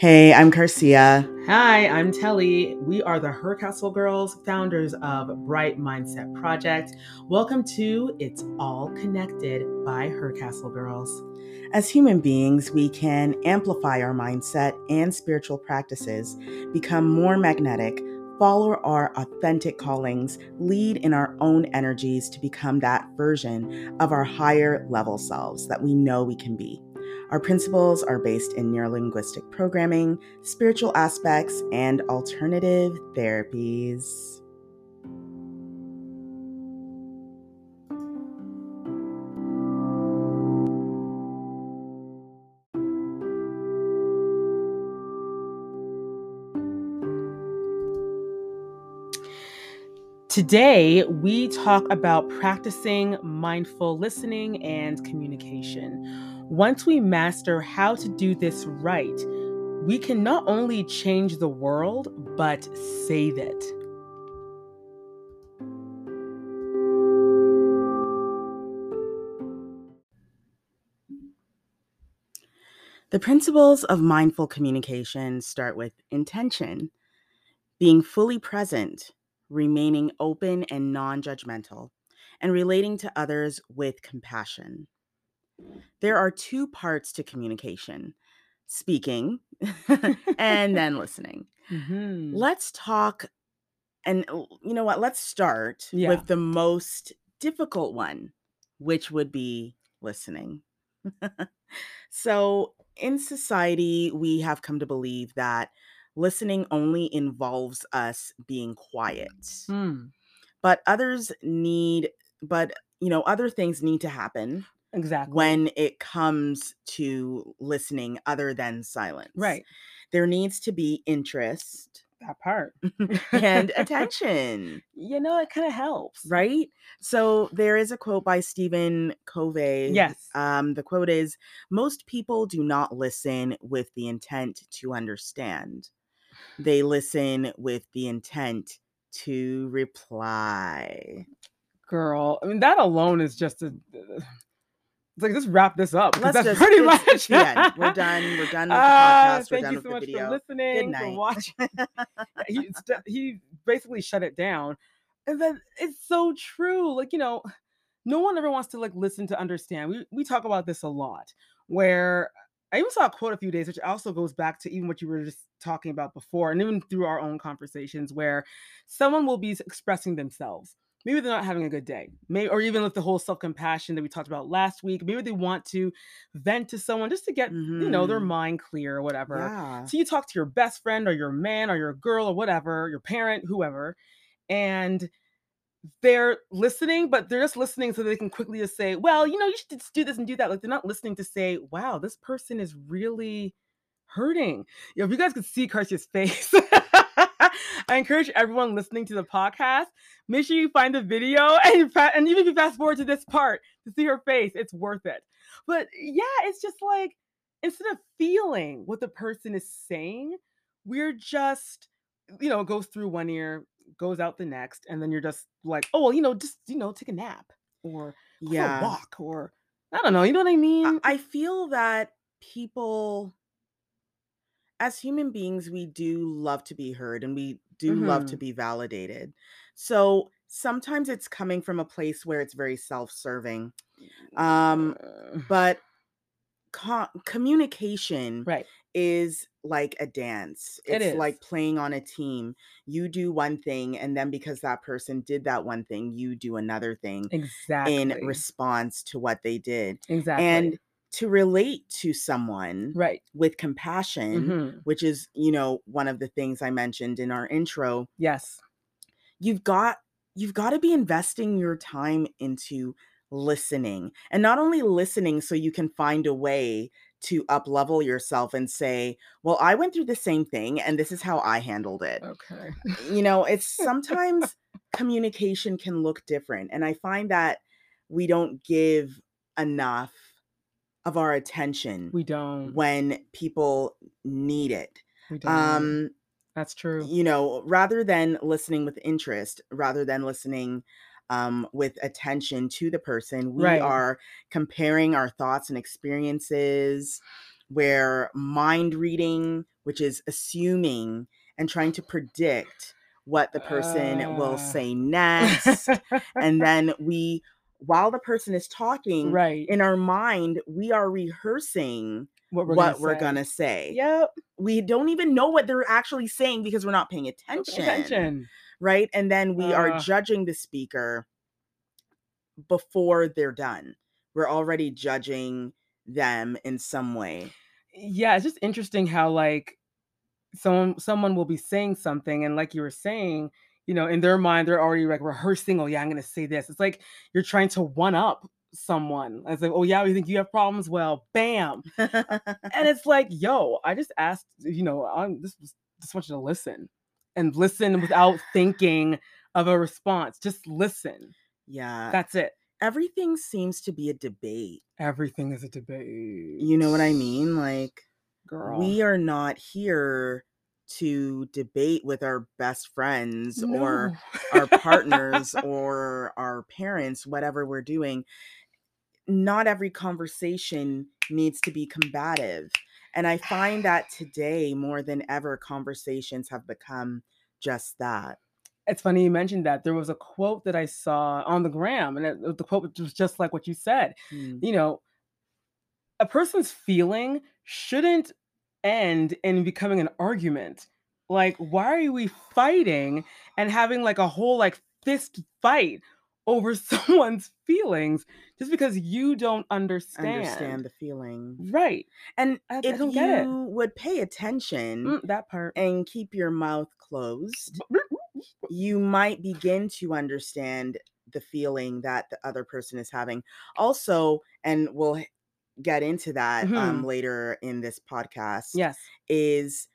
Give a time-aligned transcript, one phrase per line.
[0.00, 1.28] Hey, I'm Garcia.
[1.44, 2.74] Hi, I'm Telly.
[2.76, 6.96] We are the Her Castle Girls, founders of Bright Mindset Project.
[7.28, 11.22] Welcome to It's All Connected by Her Castle Girls.
[11.74, 16.38] As human beings, we can amplify our mindset and spiritual practices,
[16.72, 18.00] become more magnetic,
[18.38, 24.24] follow our authentic callings, lead in our own energies to become that version of our
[24.24, 26.82] higher level selves that we know we can be.
[27.30, 34.40] Our principles are based in neurolinguistic programming, spiritual aspects, and alternative therapies.
[50.28, 56.39] Today, we talk about practicing mindful listening and communication.
[56.50, 59.24] Once we master how to do this right,
[59.84, 62.64] we can not only change the world, but
[63.06, 63.64] save it.
[73.10, 76.90] The principles of mindful communication start with intention,
[77.78, 79.12] being fully present,
[79.50, 81.90] remaining open and non judgmental,
[82.40, 84.88] and relating to others with compassion.
[86.00, 88.14] There are two parts to communication
[88.66, 89.40] speaking
[90.38, 91.46] and then listening.
[91.70, 92.32] Mhm.
[92.32, 93.26] Let's talk,
[94.04, 95.00] and uh, you know what?
[95.00, 96.08] Let's start Yeah.
[96.08, 98.32] with the most difficult one,
[98.78, 100.62] which would be listening.
[102.10, 105.70] so, in society, we have come to believe that
[106.16, 109.30] listening only involves us being quiet,
[109.66, 110.12] Hmm.
[110.62, 112.10] but others need,
[112.42, 115.34] but you know, other things need to happen Exactly.
[115.34, 119.30] when it comes to listening other than silence.
[119.36, 119.64] right,
[120.12, 122.74] There needs to be interest that part.
[123.32, 126.26] and attention, You know, it kind of helps.
[126.26, 126.68] right?
[127.00, 129.90] So there is a quote by Stephen Covey.
[129.94, 130.28] Yes.
[130.34, 131.38] Um, the quote is
[131.70, 135.88] Most people do not listen with the intent to understand,
[136.58, 138.78] they listen with the intent
[139.12, 141.26] to reply.
[141.88, 143.72] Girl, I mean, that alone is just a.
[145.20, 146.18] It's like, just wrap this up.
[146.20, 147.74] Let's that's just- pretty much it's the.
[147.76, 148.22] We're done.
[148.38, 149.50] We're done with the Ah, podcast.
[149.50, 150.18] We're thank done you with so the much video.
[150.26, 151.16] for listening, for night.
[151.16, 151.54] watching.
[152.48, 152.70] he,
[153.06, 154.78] he basically shut it down.
[155.26, 156.96] And then it's so true.
[156.96, 157.42] Like, you know,
[158.06, 159.90] no one ever wants to like listen to understand.
[159.90, 161.32] We we talk about this a lot
[161.66, 162.30] where
[162.72, 165.02] I even saw a quote a few days, which also goes back to even what
[165.02, 168.44] you were just talking about before, and even through our own conversations, where
[168.86, 170.76] someone will be expressing themselves.
[171.04, 173.94] Maybe they're not having a good day, maybe, or even with the whole self compassion
[173.94, 175.04] that we talked about last week.
[175.04, 175.92] Maybe they want to
[176.34, 178.26] vent to someone just to get, you know, their Mhm.
[178.26, 179.52] mind clear or whatever.
[179.54, 179.84] Yeah.
[179.84, 182.88] So you talk to your best friend or your man or your girl or whatever,
[182.90, 183.96] your parent, whoever,
[184.48, 185.08] and
[186.02, 189.46] they're listening, but they're just listening so they can quickly just say, well, you know,
[189.46, 190.50] you should just do this and do that.
[190.50, 193.54] Like they're not listening to say, wow, this person is really
[194.06, 194.66] hurting.
[194.94, 196.52] You know, if you guys could see Karsia's face,
[197.90, 199.86] I encourage everyone listening to the podcast,
[200.28, 203.04] make sure you find the video and, fa- and even if you fast forward to
[203.04, 205.22] this part to see her face, it's worth it.
[205.66, 207.16] But yeah, it's just like
[207.64, 210.36] instead of feeling what the person is saying,
[210.86, 211.88] we're just,
[212.40, 213.64] you know, it goes through one ear,
[213.98, 216.76] goes out the next, and then you're just like, oh, well, you know, just, you
[216.76, 217.46] know, take a nap
[217.82, 218.82] or Yeah.
[218.82, 219.52] walk or
[219.92, 221.00] I don't know, you know what I mean?
[221.02, 223.34] I feel that people,
[224.78, 228.38] as human beings, we do love to be heard and we do love to Mhm.
[228.38, 229.34] be validated.
[229.74, 233.72] So sometimes it's coming from a place where it's very self serving.
[234.36, 234.96] Um,
[235.34, 235.80] but
[236.72, 238.66] co- communication right.
[238.94, 240.80] is like a dance.
[240.90, 242.56] It It's like playing on a team.
[242.86, 246.56] You do one thing, and then because that person did that one thing, you do
[246.56, 247.84] another thing Exactly.
[247.84, 250.00] in response to what they did.
[250.08, 250.38] exactly.
[250.38, 250.78] And
[251.12, 253.22] to relate to someone right.
[253.34, 254.80] with compassion, Mhm.
[254.84, 258.60] which is, you know, one of the things I mentioned in our intro, Yes.
[259.38, 259.98] you've got
[260.34, 262.94] you've got to be investing your time into
[263.32, 264.12] listening.
[264.30, 266.90] And not only listening so you can find a way
[267.22, 271.12] to up level yourself and say, "Well, I went through the same thing and this
[271.12, 272.70] is how I handled it." Okay.
[272.98, 274.56] you know, it's sometimes
[274.92, 276.70] communication can look different.
[276.72, 277.60] And I find that
[278.08, 279.20] we don't give
[279.58, 280.12] enough
[281.04, 282.74] of our attention We don't.
[282.74, 284.98] when people need it.
[285.30, 285.52] We don't.
[285.56, 286.10] Um,
[286.54, 287.06] That's true.
[287.08, 290.82] you know, rather than listening with interest, rather than listening
[291.30, 293.80] um, with attention to the person, we Right.
[293.80, 294.18] are
[294.50, 297.20] comparing our thoughts and experiences.
[297.70, 302.94] We're mind reading, which is assuming and trying to predict
[303.24, 304.56] what the person will Uh.
[304.56, 305.88] say next.
[306.34, 307.42] and then we,
[307.80, 309.66] while the person is talking, right.
[309.68, 313.20] in our mind, we are rehearsing what we're what gonna we're say.
[313.20, 313.92] gonna say.
[313.94, 314.30] Yep.
[314.58, 317.82] We don't even know what they're actually saying because we're not paying attention.
[317.82, 318.48] Attention.
[318.80, 319.08] Right.
[319.12, 321.26] And then we are judging the speaker
[322.68, 323.94] before they're done.
[324.34, 325.72] We're already judging
[326.06, 327.52] them in some way.
[327.94, 329.78] Yeah, it's just interesting how like
[330.54, 333.50] someone someone will be saying something and like you were saying,
[333.90, 336.70] you know, in their mind they're already like rehearsing, oh yeah, I'm gonna say this.
[336.70, 337.00] It's like
[337.34, 339.42] you're trying to one up someone.
[339.48, 340.88] It's like, oh yeah, you think you have problems?
[340.88, 341.82] Well, bam.
[341.98, 342.12] And
[342.62, 345.56] it's like, yo, I just asked, you know, I'm was
[346.00, 346.88] just want you to listen
[347.34, 349.18] and listen without thinking
[349.56, 350.38] of a response.
[350.38, 351.32] Just listen.
[351.66, 352.10] yeah.
[352.12, 352.52] That's it.
[352.80, 354.84] Everything seems to be a debate.
[355.00, 356.60] Everything is a debate.
[356.60, 357.56] You know what I mean?
[357.56, 358.02] Like,
[358.46, 358.78] girl?
[358.78, 360.44] we are not here
[360.98, 364.18] to debate with our best friends or
[364.52, 368.24] our partners or our parents, whatever we're doing.
[369.28, 372.70] Not every conversation needs to be combative.
[373.14, 377.22] And I find that today, more than ever, conversations have become
[377.60, 378.38] just that.
[378.86, 379.84] It's funny you mentioned that.
[379.84, 383.12] There was a quote that I saw on the gram, and it, the quote was
[383.12, 384.14] just like what you said.
[384.30, 384.58] Hmm.
[384.62, 385.02] You know,
[386.18, 388.32] a person's feeling shouldn't
[388.84, 390.86] end in becoming an argument.
[391.28, 393.24] Like, why are we fighting
[393.56, 396.00] and having like a whole like fist fight
[396.46, 398.26] over someone's feelings
[398.58, 400.26] just because you don't understand?
[400.28, 401.56] Understand the feeling.
[401.70, 402.06] Right.
[402.36, 403.48] And I- I if don't you get it.
[403.48, 405.76] would pay attention Mm, that part.
[405.76, 408.42] and keep your mouth closed, mm, mm, mm.
[408.70, 410.98] you might begin to understand
[411.32, 413.42] the feeling that the other person is having.
[413.76, 415.22] Also, and we'll
[415.82, 417.04] get into that um, Mhm.
[417.06, 418.98] later in this podcast, Yes.
[419.28, 419.88] is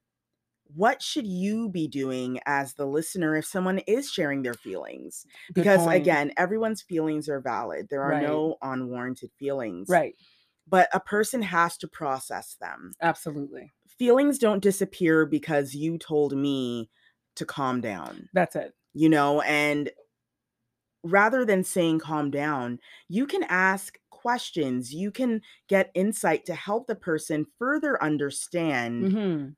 [0.75, 5.25] what should you be doing as the listener if someone is sharing their feelings?
[5.49, 5.95] Good Because point.
[6.01, 7.87] again, everyone's feelings are valid.
[7.89, 8.23] There are Right.
[8.23, 9.87] no unwarranted feelings.
[9.89, 10.15] Right.
[10.67, 12.93] But a person has to process them.
[12.99, 13.73] Absolutely.
[13.99, 16.89] Feelings don't disappear because you told me
[17.35, 18.73] to calm down That's it.
[18.93, 19.91] you know and
[21.03, 26.87] rather than saying calm down you can ask questions you can get insight to help
[26.87, 29.55] the person further understand hmm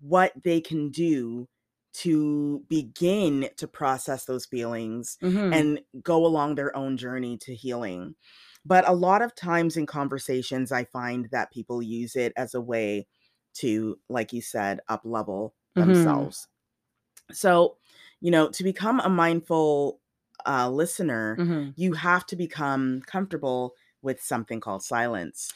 [0.00, 1.48] what they can do
[1.92, 8.16] to begin to process those feelings hmm and go along their own journey to healing.
[8.64, 12.60] But a lot of times in conversations i find that people use it as a
[12.60, 13.06] way
[13.54, 16.34] to like you said up level Mhm.
[16.34, 16.48] themselves.
[17.32, 17.78] So
[18.20, 20.00] you know to become a mindful
[20.46, 25.52] uh, listener hmm you have to become comfortable with something called silence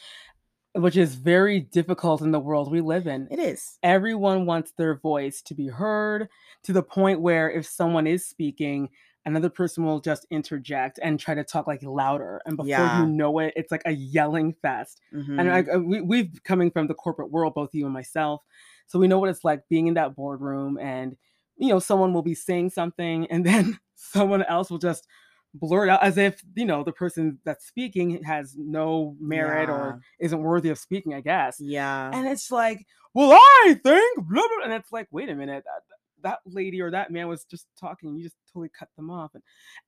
[0.75, 3.27] Which is very difficult in the world we live in.
[3.31, 6.29] it is Everyone wants their voice to be heard
[6.63, 8.89] to the point where if someone is speaking,
[9.25, 12.41] another person will just interject and try to talk like louder.
[12.45, 13.01] And before Yeah.
[13.01, 15.01] you know it, it's like a yelling fest.
[15.13, 15.39] Mhm.
[15.39, 18.43] And I- we, we've coming from the corporate world, both you and myself.
[18.87, 21.17] So we know what it's like being in that boardroom and,
[21.57, 25.07] you know, someone will be saying something and then someone else will just
[25.53, 30.41] blurt out as if, you know, the person that's speaking has no merit or isn't
[30.41, 31.57] worthy of speaking, I guess.
[31.59, 35.63] yeah And it's like, well, I think, blah, blah, and it's like, wait a minute,
[35.65, 35.81] that,
[36.21, 38.15] that lady or that man was just talking.
[38.15, 39.43] You just totally cut them off, and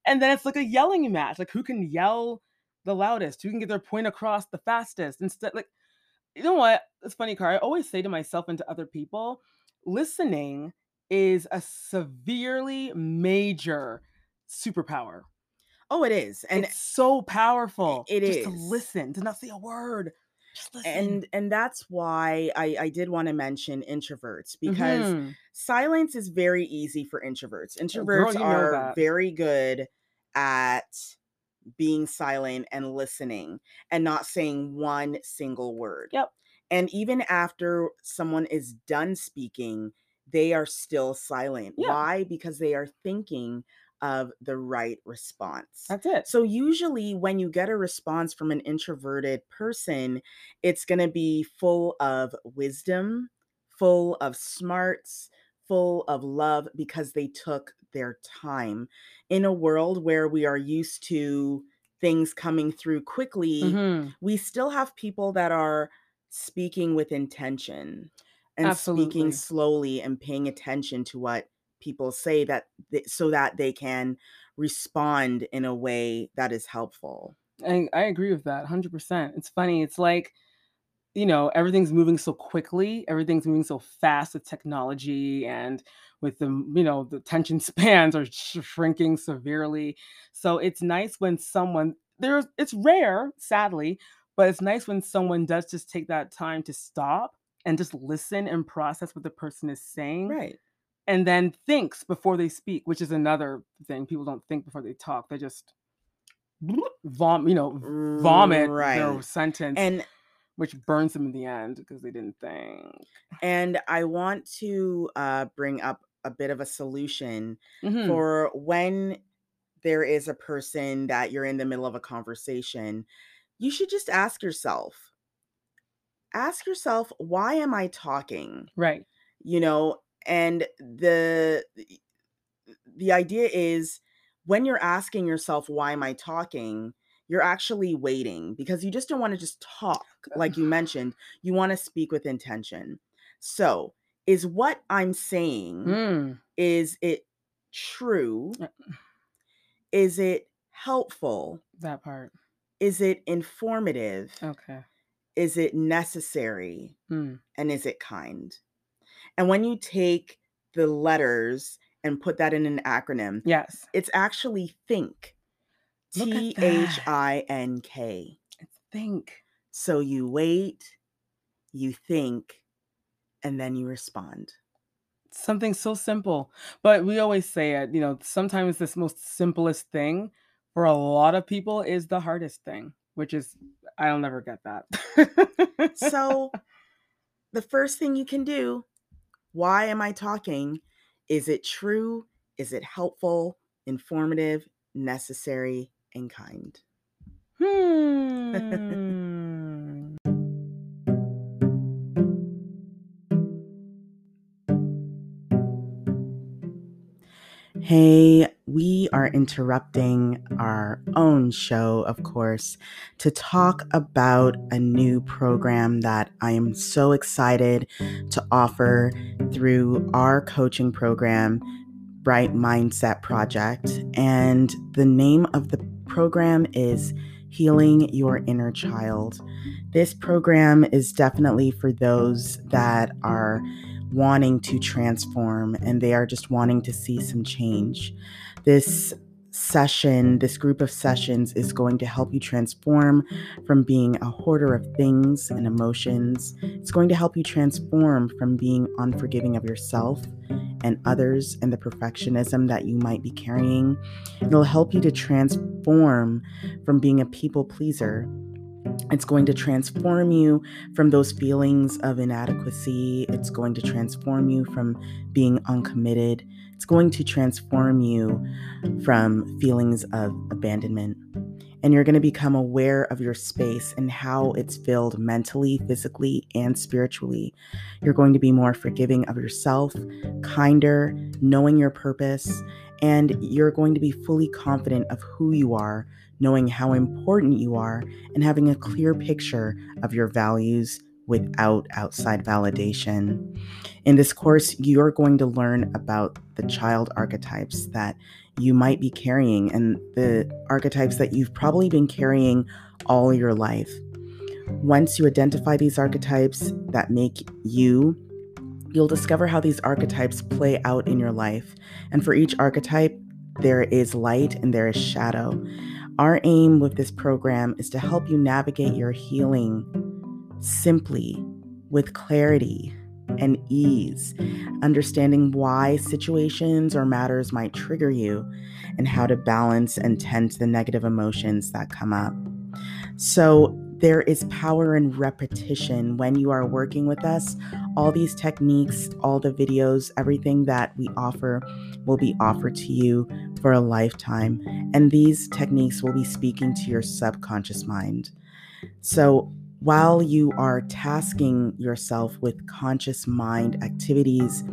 [0.05, 1.39] and then it's like a yelling match.
[1.39, 2.41] Like who can yell
[2.85, 3.41] the loudest?
[3.41, 5.21] Who can get their point across the fastest?
[5.21, 5.67] Instead, like,
[6.35, 6.83] you know what?
[7.03, 7.51] It's funny, Car.
[7.51, 9.41] I always say to myself and to other people,
[9.85, 10.73] listening
[11.09, 14.01] is a severely major
[14.49, 15.21] superpower.
[15.91, 18.05] Oh it is and it's so powerful.
[18.09, 20.13] it just to listen, to not say a word.
[20.83, 25.37] And and that's why i i did want to mention introverts because Mhm.
[25.51, 29.87] silence is very easy for introverts introverts you know are very good
[30.33, 30.85] at
[31.77, 33.59] being silent and listening
[33.91, 36.33] and not saying one single word Yep.
[36.71, 39.91] and even after someone is done speaking
[40.27, 41.87] they are still silent Yeah.
[41.87, 43.63] why because they are thinking
[44.01, 46.25] of the right response That's it.
[46.25, 50.21] so usually when you get a response from an introverted person,
[50.61, 53.29] it's going to be full of wisdom,
[53.69, 55.29] full of smarts,
[55.67, 58.87] full of love because they took their time.
[59.29, 61.65] In a world where we are used to
[61.99, 64.15] things coming through quickly, Mhm.
[64.19, 65.89] we still have people that are
[66.29, 68.11] speaking with intention
[68.57, 69.31] and Absolutely.
[69.31, 71.49] speaking slowly and paying attention to what
[71.81, 74.17] people say that th- so that they can
[74.57, 77.35] respond in a way that is helpful.
[77.67, 79.33] I, I agree with that 100%.
[79.37, 79.83] It's funny.
[79.83, 80.33] It's like
[81.13, 85.83] you know, everything's moving so quickly, everything's moving so fast with technology and
[86.21, 89.97] with the, you know, the attention spans are sh- shrinking severely.
[90.31, 93.99] So it's nice when someone there's it's rare, sadly,
[94.37, 97.35] but it's nice when someone does just take that time to stop
[97.65, 100.57] and just listen and process what the person is saying Right.
[101.07, 104.05] And then thinks before they speak, which is another thing.
[104.05, 105.29] People don't think before they talk.
[105.29, 105.73] They just
[107.03, 107.79] vom, you know,
[108.17, 109.21] vomit their Right.
[109.21, 110.05] sentence, And
[110.57, 113.07] which burns them in the end because they didn't think.
[113.41, 118.05] and I want to uh, bring up a bit of a solution Mhm.
[118.05, 119.17] for when
[119.83, 123.05] there is a person that you're in the middle of a conversation.
[123.59, 125.13] You should just ask yourself,
[126.33, 128.69] ask yourself, why am I talking?
[128.75, 129.05] Right.
[129.43, 131.63] You know, and the
[132.97, 134.01] the idea is
[134.45, 136.93] when you're asking yourself, why am I talking?
[137.27, 141.13] You're actually waiting because you just don't want to just talk, like you mentioned.
[141.41, 142.99] You want to speak with intention.
[143.39, 143.93] So,
[144.27, 146.39] is what I'm saying, Mm.
[146.57, 147.25] is it
[147.71, 148.51] true?
[148.59, 148.67] Uh,
[149.91, 151.59] Is it helpful?
[151.79, 152.31] That part.
[152.79, 154.31] Is it informative?
[154.41, 154.79] Okay.
[155.35, 156.97] Is it necessary?
[157.11, 157.39] Mm.
[157.57, 158.55] And is it kind?
[159.41, 160.37] And when you take
[160.75, 163.87] the letters and put that in an acronym, Yes.
[163.91, 165.35] it's actually think.
[166.13, 166.53] T.
[166.59, 168.37] H I N K.
[168.91, 169.43] Think.
[169.71, 170.95] So you wait,
[171.73, 172.61] you think,
[173.41, 174.53] and then you respond.
[175.31, 176.51] Something so simple.
[176.83, 180.29] But we always say it, you know, sometimes this most simplest thing
[180.75, 183.57] for a lot of people is the hardest thing, which is
[183.97, 185.95] I'll never get that.
[185.95, 186.51] So
[187.53, 188.85] the first thing you can do,
[189.53, 190.79] why am I talking?
[191.29, 192.25] Is it true?
[192.57, 196.79] Is it helpful, informative, necessary, and kind?
[197.57, 198.81] Hmm.
[207.81, 208.47] Hey,
[208.81, 212.79] we are interrupting our own show, of course,
[213.19, 217.85] to talk about a new program that I am so excited
[218.31, 219.11] to offer
[219.53, 221.61] through our coaching program,
[222.23, 224.01] Bright Mindset Project.
[224.15, 227.13] And the name of the program is
[227.49, 229.41] Healing Your Inner Child.
[229.91, 233.61] This program is definitely for those that are
[234.11, 238.13] wanting to transform and they are just wanting to see some change.
[238.63, 239.13] This
[239.51, 243.25] session, this group of sessions is going to help you transform
[243.67, 246.55] from being a hoarder of things and emotions.
[246.61, 250.21] It's going to help you transform from being unforgiving of yourself
[250.83, 253.97] and others and the perfectionism that you might be carrying.
[254.41, 256.41] It'll help you to transform
[256.85, 258.27] from being a people pleaser
[259.11, 260.63] it's going to transform you
[260.95, 263.25] from those feelings of inadequacy.
[263.29, 264.99] It's going to transform you from
[265.31, 266.47] being uncommitted.
[266.81, 268.43] It's going to transform you
[269.03, 271.15] from feelings of abandonment.
[271.83, 276.47] And you're going to become aware of your space and how it's filled mentally, physically,
[276.55, 277.53] and spiritually.
[278.01, 279.93] You're going to be more forgiving of yourself,
[280.41, 282.63] kinder, knowing your purpose,
[283.03, 286.07] and you're going to be fully confident of who you are
[286.39, 288.01] knowing how important you are,
[288.33, 290.99] and having a clear picture of your values
[291.31, 293.57] without outside validation.
[294.03, 298.17] In this course, you're going to learn about the child archetypes that
[298.59, 302.65] you might be carrying and the archetypes that you've probably been carrying
[303.05, 303.89] all your life.
[304.83, 308.13] Once you identify these archetypes that make you,
[308.91, 311.75] you'll discover how these archetypes play out in your life.
[312.11, 313.17] And for each archetype,
[313.61, 315.65] there is light and there is shadow.
[316.19, 320.10] Our aim with this program is to help you navigate your healing
[320.61, 321.43] simply,
[321.89, 322.93] with clarity
[323.37, 324.33] and ease,
[324.81, 328.49] understanding why situations or matters might trigger you
[328.97, 332.33] and how to balance and tend to the negative emotions that come up.
[333.17, 337.55] So, there is power in repetition when you are working with us.
[337.95, 341.61] All these techniques, all the videos, everything that we offer
[342.05, 343.29] will be offered to you
[343.61, 344.59] for a lifetime.
[344.95, 348.31] And these techniques will be speaking to your subconscious mind.
[349.01, 354.63] So, while you are tasking yourself with conscious mind activities,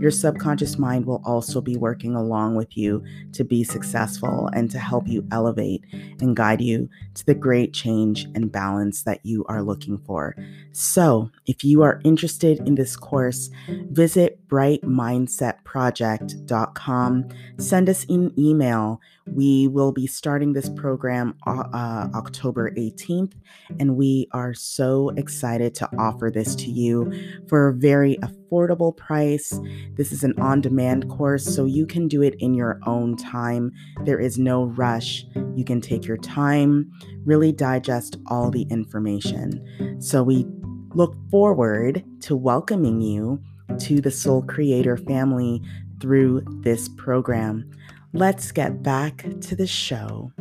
[0.00, 4.80] your subconscious mind will also be working along with you to be successful and to
[4.80, 5.84] help you elevate
[6.20, 10.34] and guide you to the great change and balance that you are looking for.
[10.72, 17.28] So, if you are interested in this course, visit brightmindsetproject.com.
[17.58, 19.00] Send us an email.
[19.28, 23.32] We will be starting this program uh, uh October 18th,
[23.80, 27.12] and we are so excited to offer this to you
[27.48, 29.58] for a very affordable price.
[29.94, 33.72] This is an on demand course, so you can do it in your own time.
[34.04, 35.24] There is no rush.
[35.54, 36.90] You can take your time,
[37.24, 39.98] really digest all the information.
[40.00, 40.46] So, we
[40.94, 43.42] look forward to welcoming you
[43.78, 45.62] to the Soul Creator family
[46.00, 47.70] through this program.
[48.16, 50.32] Let's get back to the show.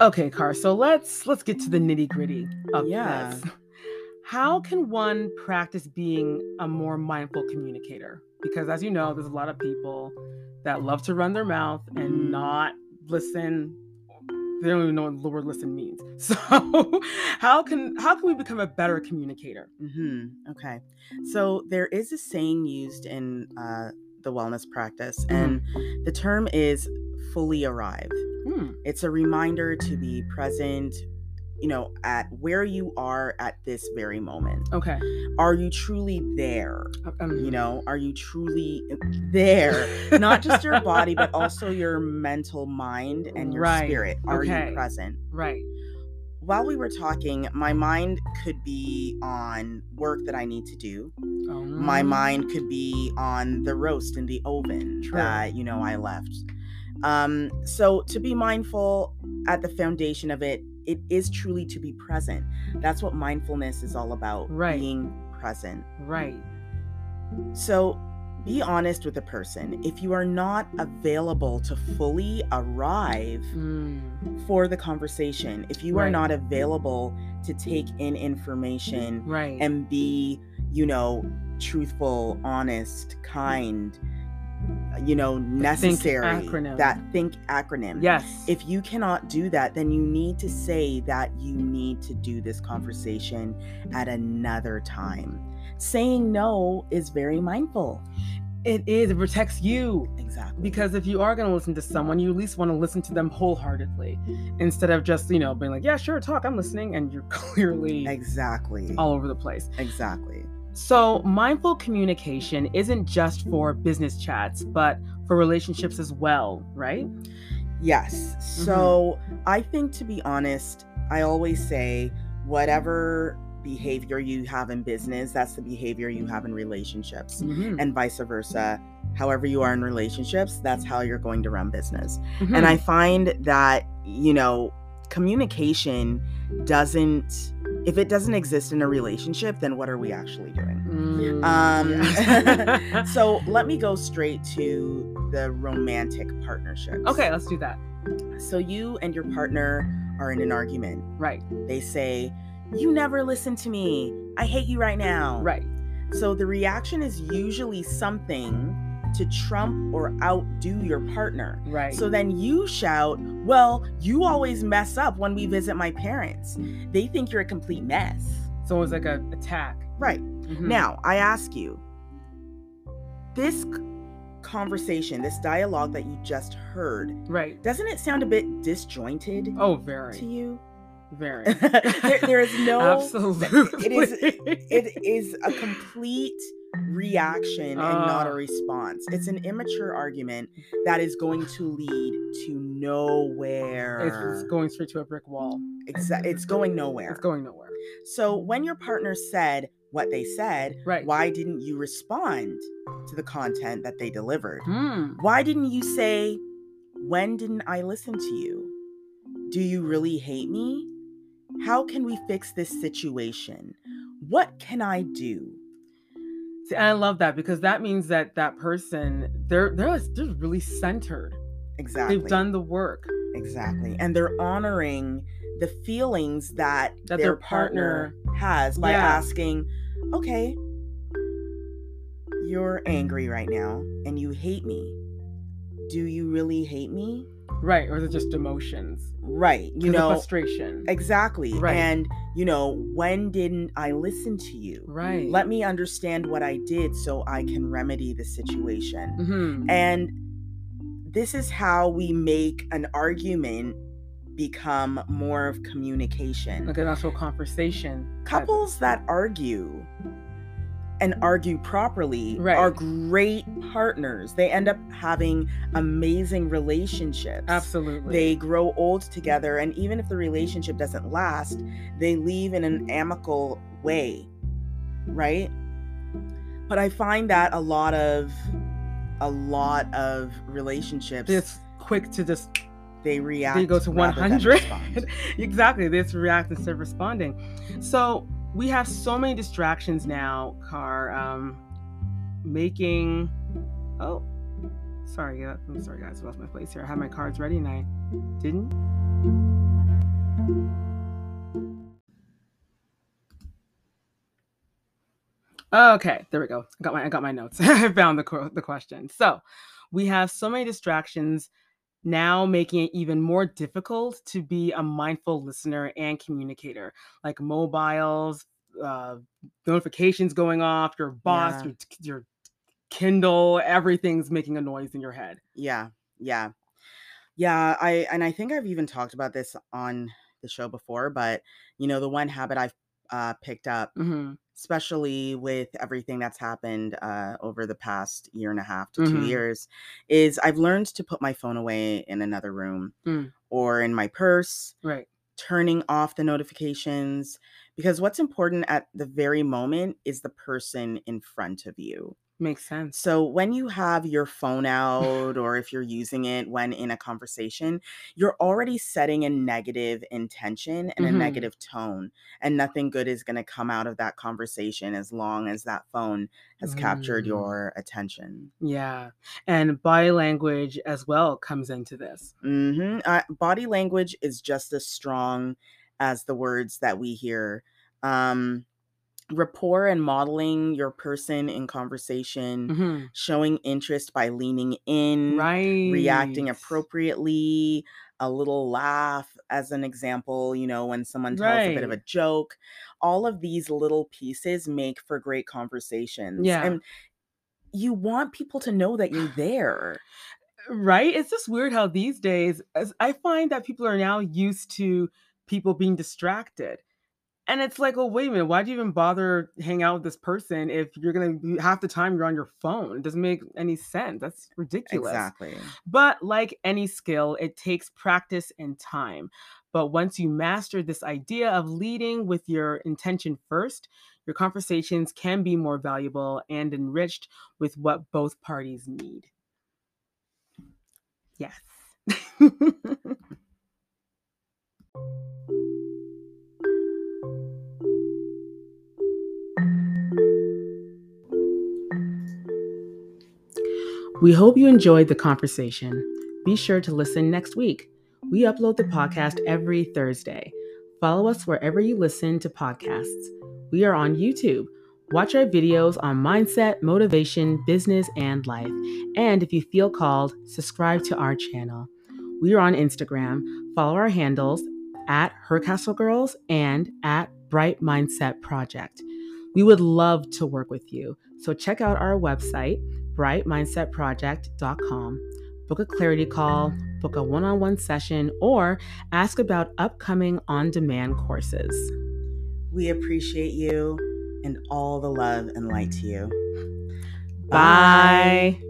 [0.00, 0.54] Okay, Car.
[0.54, 3.30] So let's let's get to the nitty gritty of Yeah.
[3.30, 3.44] this.
[4.24, 8.22] How can one practice being a more mindful communicator?
[8.42, 10.10] Because as you know, there's a lot of people
[10.64, 12.72] that love to run their mouth and not
[13.06, 13.76] listen.
[14.62, 16.00] They don't even know what the word listen means.
[16.18, 17.00] So
[17.38, 19.68] how can how can we become a better communicator?
[19.78, 20.80] hmm Okay.
[21.32, 23.90] So there is a saying used in uh,
[24.22, 25.60] the wellness practice, and
[26.04, 26.88] the term is
[27.34, 28.10] fully arrive.
[28.48, 28.72] Hmm.
[28.84, 30.94] It's a reminder to be present,
[31.60, 34.68] you know, at where you are at this very moment.
[34.72, 34.98] Okay.
[35.38, 36.84] Are you truly there?
[37.20, 38.82] Um, You know, are you truly
[39.32, 39.86] there?
[40.18, 43.86] Not just your body, but also your mental mind and your Right.
[43.86, 44.18] spirit.
[44.26, 44.68] Are Okay.
[44.68, 45.16] you present?
[45.30, 45.62] right.
[46.40, 51.10] While we were talking, my mind could be on work that I need to do.
[51.48, 55.16] my Um, mind could be on the roast in the oven True.
[55.20, 56.28] that you know I left.
[57.02, 59.14] Um, so to be mindful
[59.48, 62.44] at the foundation of it, it is truly to be present.
[62.76, 64.50] That's what mindfulness is all about.
[64.50, 64.78] Right.
[64.80, 65.84] Being present.
[66.00, 66.36] Right.
[67.52, 67.98] So
[68.44, 69.82] be honest with a person.
[69.84, 76.10] If you are not available to fully arrive Mm, for the conversation, if you are
[76.10, 79.56] not available to take in information right.
[79.60, 80.40] and be,
[80.72, 81.24] you know,
[81.58, 83.98] truthful, honest, kind,
[85.02, 86.24] you know, necessary.
[86.26, 86.76] acronym.
[86.76, 88.02] That think acronym.
[88.02, 88.44] yes.
[88.46, 92.40] If you cannot do that, then you need to say that you need to do
[92.40, 93.54] this conversation
[93.92, 95.40] at another time.
[95.78, 98.00] Saying no is very mindful.
[98.64, 100.08] it is, it protects you.
[100.18, 100.62] Exactly.
[100.62, 103.02] Because if you are going to listen to someone, you at least want to listen
[103.02, 104.18] to them wholeheartedly
[104.58, 106.96] instead of just, you know, being like, yeah, sure, talk, I'm listening.
[106.96, 108.94] And you're clearly exactly.
[108.96, 109.68] all over the place.
[109.78, 110.43] Exactly.
[110.74, 117.06] So, mindful communication isn't just for business chats, but for relationships as well, right?
[117.80, 118.36] Yes.
[118.64, 122.10] So I think to be honest, I always say
[122.46, 127.76] whatever behavior you have in business, that's the behavior you have in relationships, Mhm.
[127.80, 128.78] and vice versa.
[129.14, 132.18] However, you are in relationships, that's how you're going to run business.
[132.40, 132.56] Mhm.
[132.56, 134.72] And I find that, you know,
[135.08, 136.20] communication
[136.64, 137.52] doesn't,
[137.86, 140.82] if it doesn't exist in a relationship, then what are we actually doing?
[140.88, 143.04] Mm, Um, yeah.
[143.12, 147.00] so let me go straight to the romantic partnership.
[147.06, 147.78] okay, let's do that.
[148.38, 151.02] So you and your partner are in an argument.
[151.18, 152.32] Right, They say,
[152.74, 154.12] You never listen to me.
[154.38, 155.40] I hate you right now.
[155.42, 155.64] right.
[156.12, 158.76] So the reaction is usually something
[159.14, 161.60] to trump or outdo your partner.
[161.66, 161.94] Right.
[161.94, 166.56] So then you shout, Well, you always mess up when we visit my parents.
[166.92, 168.24] They think you're a complete mess.
[168.66, 169.76] so it's like a attack.
[169.98, 170.20] Right.
[170.22, 170.60] Mhm.
[170.62, 171.78] Now, I ask you,
[173.34, 173.64] this
[174.42, 177.62] conversation, this dialogue that you just heard, right.
[177.62, 180.14] doesn't it sound a bit disjointed Oh, very.
[180.18, 180.58] to you?
[181.12, 181.44] very.
[181.54, 183.46] there, there is no Absolutely.
[183.86, 184.12] it is
[184.70, 186.40] it is a complete
[186.88, 188.34] reaction and not a Ah.
[188.34, 190.48] response it's an immature argument
[190.84, 192.12] that is going to lead
[192.46, 195.60] to nowhere It's going straight to a brick wall.
[195.88, 197.68] Exa- it's going nowhere It's going nowhere.
[198.04, 201.04] so when your partner said what they said Right.
[201.06, 202.58] why didn't you respond
[203.08, 205.12] to the content that they delivered Hmm.
[205.20, 206.38] why didn't you say
[206.96, 208.70] when didn't i listen to you
[209.50, 210.88] do you really hate me
[211.64, 213.74] how can we fix this situation
[214.28, 215.52] what can i do
[216.68, 217.00] See, and I mm.
[217.00, 221.34] love that because that means that that person they're they're they're really centered.
[221.78, 223.06] exactly They've done the work.
[223.34, 225.24] exactly and they're honoring
[225.60, 229.04] the feelings that, That their their partner, partner- has by Yeah.
[229.06, 229.68] asking
[230.12, 230.56] okay
[232.46, 234.82] you're angry right now and you hate me,
[235.90, 237.26] do you really hate me?
[237.64, 237.88] Right.
[237.88, 239.12] Or is it just emotions?
[239.20, 239.72] Right.
[239.74, 240.84] You know, frustration.
[240.86, 241.54] exactly.
[241.54, 241.76] Right.
[241.76, 244.84] And, you know, when didn't I listen to you?
[244.86, 245.30] Right.
[245.30, 249.08] Let me understand what I did so I can remedy the situation.
[249.16, 250.10] hmm And
[251.10, 253.76] this is how we make an argument
[254.34, 256.66] become more of communication.
[256.66, 258.06] Like an actual conversation.
[258.24, 259.86] Couples that argue
[261.00, 262.56] and argue properly Right.
[262.56, 264.32] are great partners.
[264.34, 267.44] They end up having amazing relationships.
[267.48, 268.12] Absolutely.
[268.12, 271.60] They grow old together, and even if the relationship doesn't last,
[271.98, 274.28] they leave in an amicable way,
[275.08, 275.50] right?
[276.68, 278.32] But I find that a lot of
[279.20, 282.50] a lot of relationships It's quick to just
[283.04, 283.56] they react.
[283.56, 284.60] they go to 100
[285.38, 287.38] exactly they just react instead of responding
[287.80, 291.58] so we have so many distractions now car um
[292.44, 293.28] making
[294.00, 294.22] oh
[295.06, 296.82] sorry i'm sorry guys I lost my place here.
[296.82, 297.84] I had my cards ready and i
[298.40, 298.72] didn't.
[305.72, 306.60] Okay there we go.
[306.60, 307.60] I got my i got my notes.
[307.60, 309.08] I found the, the question.
[309.08, 309.40] So
[309.90, 311.50] we have so many distractions
[312.04, 316.92] now making it even more difficult to be a mindful listener and communicator
[317.24, 318.46] like mobiles
[318.82, 319.16] uh,
[319.66, 321.64] notifications going off your boss Yeah.
[321.64, 322.26] your, your
[322.90, 326.52] kindle everything's making a noise in your head Yeah, yeah,
[327.36, 327.76] yeah.
[327.80, 330.12] I and I think I've even talked about this on
[330.42, 331.42] the show before, but
[331.78, 332.74] you know, the one habit I've
[333.10, 338.60] uh, picked up, hmm especially with everything that's happened uh, over the past year and
[338.60, 339.18] a half to two Mhm.
[339.18, 339.68] years,
[340.08, 343.32] is I've learned to put my phone away in another room Mm.
[343.50, 347.38] or in my purse, right turning off the notifications.
[347.76, 352.16] Because what's important at the very moment is the person in front of you.
[352.38, 356.72] Makes sense So when you have your phone out or if you're using it when
[356.72, 357.80] in a conversation,
[358.14, 361.06] you're already setting a negative intention and Mhm.
[361.06, 362.12] a negative tone.
[362.40, 365.86] And nothing good is going to come out of that conversation as long as that
[365.92, 366.28] phone
[366.60, 367.26] has captured Mm.
[367.26, 368.52] your attention.
[368.60, 369.10] yeah
[369.46, 374.86] and body language as well comes into this hmm Uh, body language is just as
[374.86, 375.56] strong
[376.00, 377.62] as the words that we hear.
[378.02, 378.66] Um,
[379.32, 383.08] rapport and modeling your person in conversation, Mhm.
[383.14, 387.84] showing interest by leaning in, right reacting appropriately,
[388.20, 391.96] a little laugh, as an example, you know, when someone tells a bit of a
[391.96, 392.56] joke.
[393.00, 396.46] All of these little pieces make for great conversations.
[396.46, 396.64] Yeah.
[396.64, 396.82] And
[397.72, 399.96] you want people to know that you're there.
[400.70, 401.14] Right?
[401.14, 405.10] It's just weird how these days, as I find that people are now used to
[405.46, 406.78] people being distracted.
[407.46, 410.16] And it's like, oh, wait a minute, why'd you even bother hang out with this
[410.16, 412.96] person if you're gonna half the time you're on your phone?
[412.96, 414.22] It doesn't make any sense.
[414.22, 415.10] That's ridiculous.
[415.10, 415.54] Exactly.
[415.86, 419.30] But like any skill, it takes practice and time.
[419.72, 423.88] But once you master this idea of leading with your intention first,
[424.26, 427.28] your conversations can be more valuable and enriched
[427.58, 429.26] with what both parties need.
[431.36, 431.60] Yes.
[444.22, 445.92] we hope you enjoyed the conversation.
[446.44, 447.88] Be sure to listen next week.
[448.30, 450.52] We upload the podcast every Thursday.
[451.00, 453.26] Follow us wherever you listen to podcasts.
[453.72, 454.66] We are on YouTube.
[455.10, 458.70] Watch our videos on mindset, motivation, business, and life.
[459.16, 461.86] And if you feel called, subscribe to our channel.
[462.40, 463.42] We are on Instagram.
[463.74, 464.62] Follow our handles
[465.08, 469.02] at Hercastle Girls and at Bright Mindset Project.
[469.54, 471.16] We would love to work with you.
[471.38, 472.80] So check out our website,
[473.14, 475.20] brightmindsetproject.com.
[475.66, 478.78] Book a clarity call, book a one on one session, or
[479.12, 481.90] ask about upcoming on demand courses.
[482.70, 483.98] We appreciate you
[484.44, 486.30] and all the love and light to you.
[487.48, 488.60] Bye.